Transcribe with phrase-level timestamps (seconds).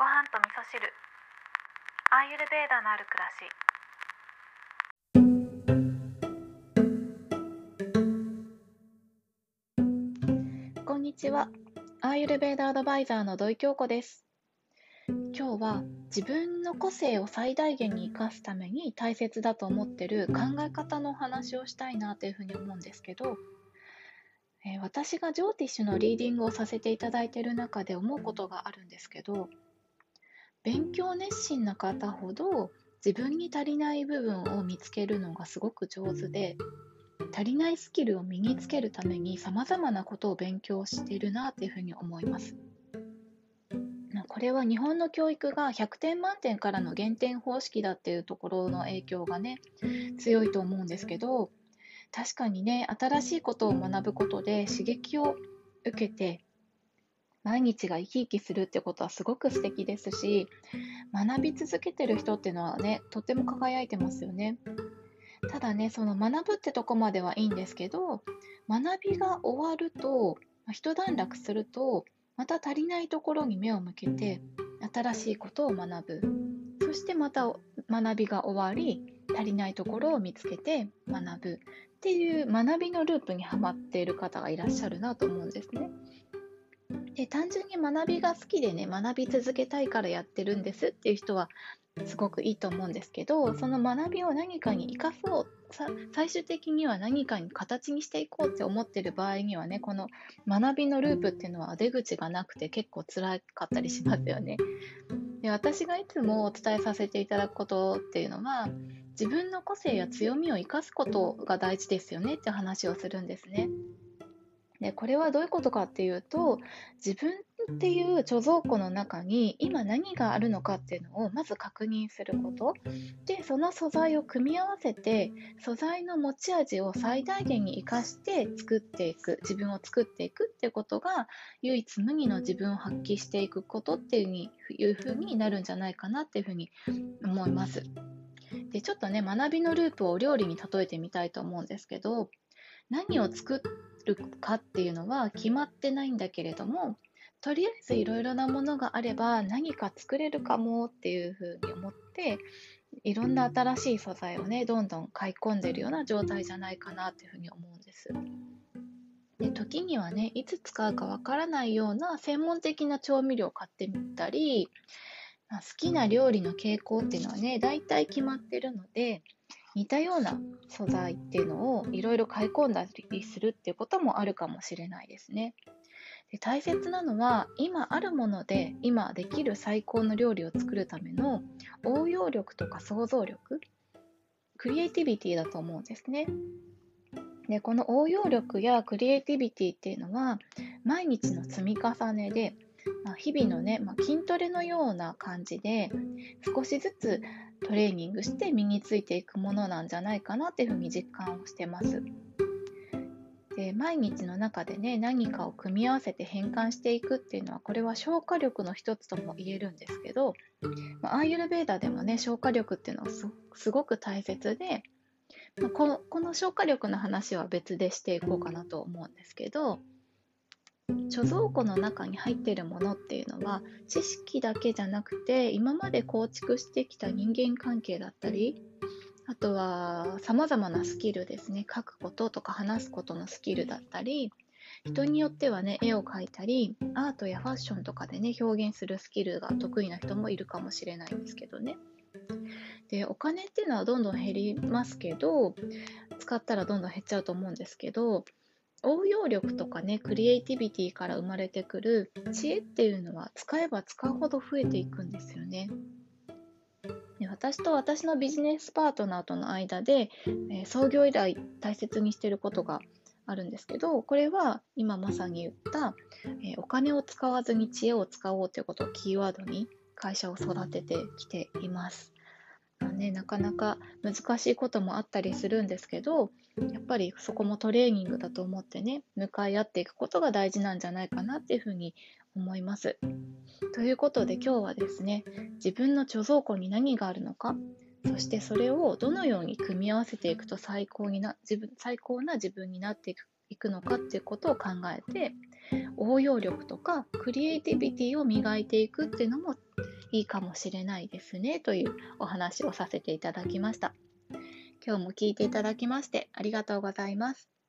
[0.00, 0.80] ご飯と味噌汁
[2.10, 3.28] アーユルベーダのある暮ら
[10.78, 11.50] しこんにちは。
[12.00, 14.24] アーユルベーダアドバイザーの土井京子です。
[15.36, 20.34] 今日は自分の個性を最大限に生かすために大切だと思ってる考
[20.66, 23.36] え方のお話をしたいなというふうに思うんですけど、
[24.64, 29.50] えー私がジョーティッシュのリーディングをさせていただいている中で思うことがあるんですけど、
[30.62, 32.70] 勉強熱心な方ほど
[33.04, 36.56] 自分に足りない部分を見つけるのがすごく上手で、
[37.32, 42.56] 足りないスキルを身につけるために様々なことを勉強しているなというふうに思います。
[44.12, 49.60] まあこれは日本の教育が100点満点からの減点方式だっていうところの影響がね
[50.18, 51.50] 強いと思うんですけど
[52.10, 55.36] 確かにね新しいことを学ぶことで刺激を
[55.84, 56.44] 受けて
[57.44, 60.46] 毎日が生き生きするってことはすごく素敵ですし
[61.14, 64.58] 学び続けてる人っていうのはねとっても輝いてますよね。
[65.48, 68.22] ただね、その学ぶってとこまではいいんですけど、
[68.68, 70.36] 学びが終わると、
[70.70, 72.04] 一段落すると、
[72.36, 74.42] また足りないところに目を向けて、
[74.92, 76.20] 新しいことを学ぶ。
[76.82, 77.52] そしてまた
[77.88, 81.58] 学びが終わり、足りないところを見つけて学ぶっ
[82.00, 85.90] ていう学びのループにはまっている方がいらっしゃるなと思うんですね。
[87.14, 91.48] で単純に学びが好きでね学び続けたいからやってるんですっていう人は
[92.06, 100.06] すごくいいと思うんですけどその学びを何かに生かそうさ最終的には何かに形にしていこうって思ってる場合にはねこの
[100.48, 104.56] 学びのループっていうのは出口がなくて結構辛かったりしますよね。
[105.42, 108.68] で私がいつもお伝えさせていただくことっていうのは
[109.12, 113.68] 自分の個性や強みを生かすことが大事ですよねって話をするんですね。
[114.80, 116.58] でこれはどういうことかっていうと
[117.04, 117.32] 自分
[117.72, 122.74] っていう貯蔵庫の中に今何があるのかっていうのをまず確認すること
[123.26, 131.28] でその素材を組み合わせて素材の持ち味を最大限に生かして作っていく自分を作っていくっていうことが
[131.62, 136.70] 唯一無二の自分を発揮していくことっていうふうにいうふうになるんじゃないかなっていうふうに
[137.24, 137.84] 思います。
[138.72, 142.30] でちょっとね学びのループをお料理に例えてみたいと思うんですけど
[142.90, 143.62] 何を作
[144.04, 146.98] るかっていうのは決まってないんだけれども
[147.40, 152.38] とりあえずいろいろなものがあれば何か作れるかもっていうふうに思って
[153.04, 158.08] いろんな新しい素材をねどんどん買い込んでるような状態じゃないかなっていうふうに思うんです。
[159.38, 164.68] で時にはねいつ使うかわからないような専門的な調味料を買ってみたり、
[165.48, 169.22] まあ好きな料理の傾向っていうのはね大体決まってるので
[169.74, 170.38] 似たような
[170.68, 175.54] 素材っていうのをいろいろ買い込んだりするっていうこともあるかもしれないですね。
[176.30, 181.42] で大切なのは今あるもので今できる最高の料理を作るための
[181.84, 183.60] 応用力とか想像力
[184.56, 186.26] クリエイティビティだと思うんですね。
[187.48, 190.38] でこの応用力やクリエイティビティっていうのは
[190.84, 192.54] 毎日の積み重ねで、
[193.04, 195.90] まあ、日々のね、まあ、筋トレのような感じで
[196.54, 197.22] 少しずつ
[197.66, 202.02] トレーニングして身についていくものなんじゃないかなっていうふうに実感をしてます。
[203.56, 210.32] で毎日の中でね何かを組み合わせて変換していくっていうのはこれは消化力の一つとも言えるんですけど、
[211.02, 214.82] まあ、アーユルベーダでもね消化力っていうのはすすごく大切で、
[215.60, 219.80] まあ、このこの消化力の話は別でしていこうかなと思うんですけど
[221.10, 228.62] 貯蔵庫の中に入っているものっていうのは知識だけじゃなくて今まで構築してきた人間関係だったり
[229.26, 231.64] あとは様々なスキルですね。
[231.72, 234.32] 書くこととか話すことのスキルだったり
[234.84, 241.76] 人によってはね絵を描いたりアートやファッションとかでね表現するスキルが得意な人もいるかもしれないんですけどね。
[242.88, 245.54] でお金っていうのはどんどん減りますけど
[246.18, 248.24] 使ったらどんどん減っちゃうと思うんですけど
[248.82, 255.68] 応用力とかねクリエイティビティから生まれてくる知恵っていうのは使えば使うほど増えていくんですよね。
[257.18, 262.80] で私と私のビジネスパートナーとの間で、えー創業以来大切にしてることが
[263.26, 265.94] あるんですけどこれは今まさに言った、
[266.42, 272.14] えーお金を使わずに知恵を使おうということをキーワードに会社を育ててきています。
[272.88, 276.30] ね、なかなか難しいこともあったりするんですけど
[276.72, 281.94] やっぱりそこもトレーニングだと思ってね向かい合っていくことが大事なんじゃないかなっていうふうに
[282.36, 282.98] 思います。
[283.74, 285.24] ということで今日はですね
[285.54, 287.56] 自分の貯蔵庫に何があるのか
[288.06, 295.32] そしてそれをどのように組み合わせていくと最高にな自分最高な自分になっていくいくのかっていうことを考えて
[295.96, 299.56] 応用力とかクリエイティビティを磨いていくっていうのも
[300.12, 303.94] いいかもしれないですねというお話をさせていただきました。
[304.84, 307.59] 今日も聞いていただきましてありがとうございます。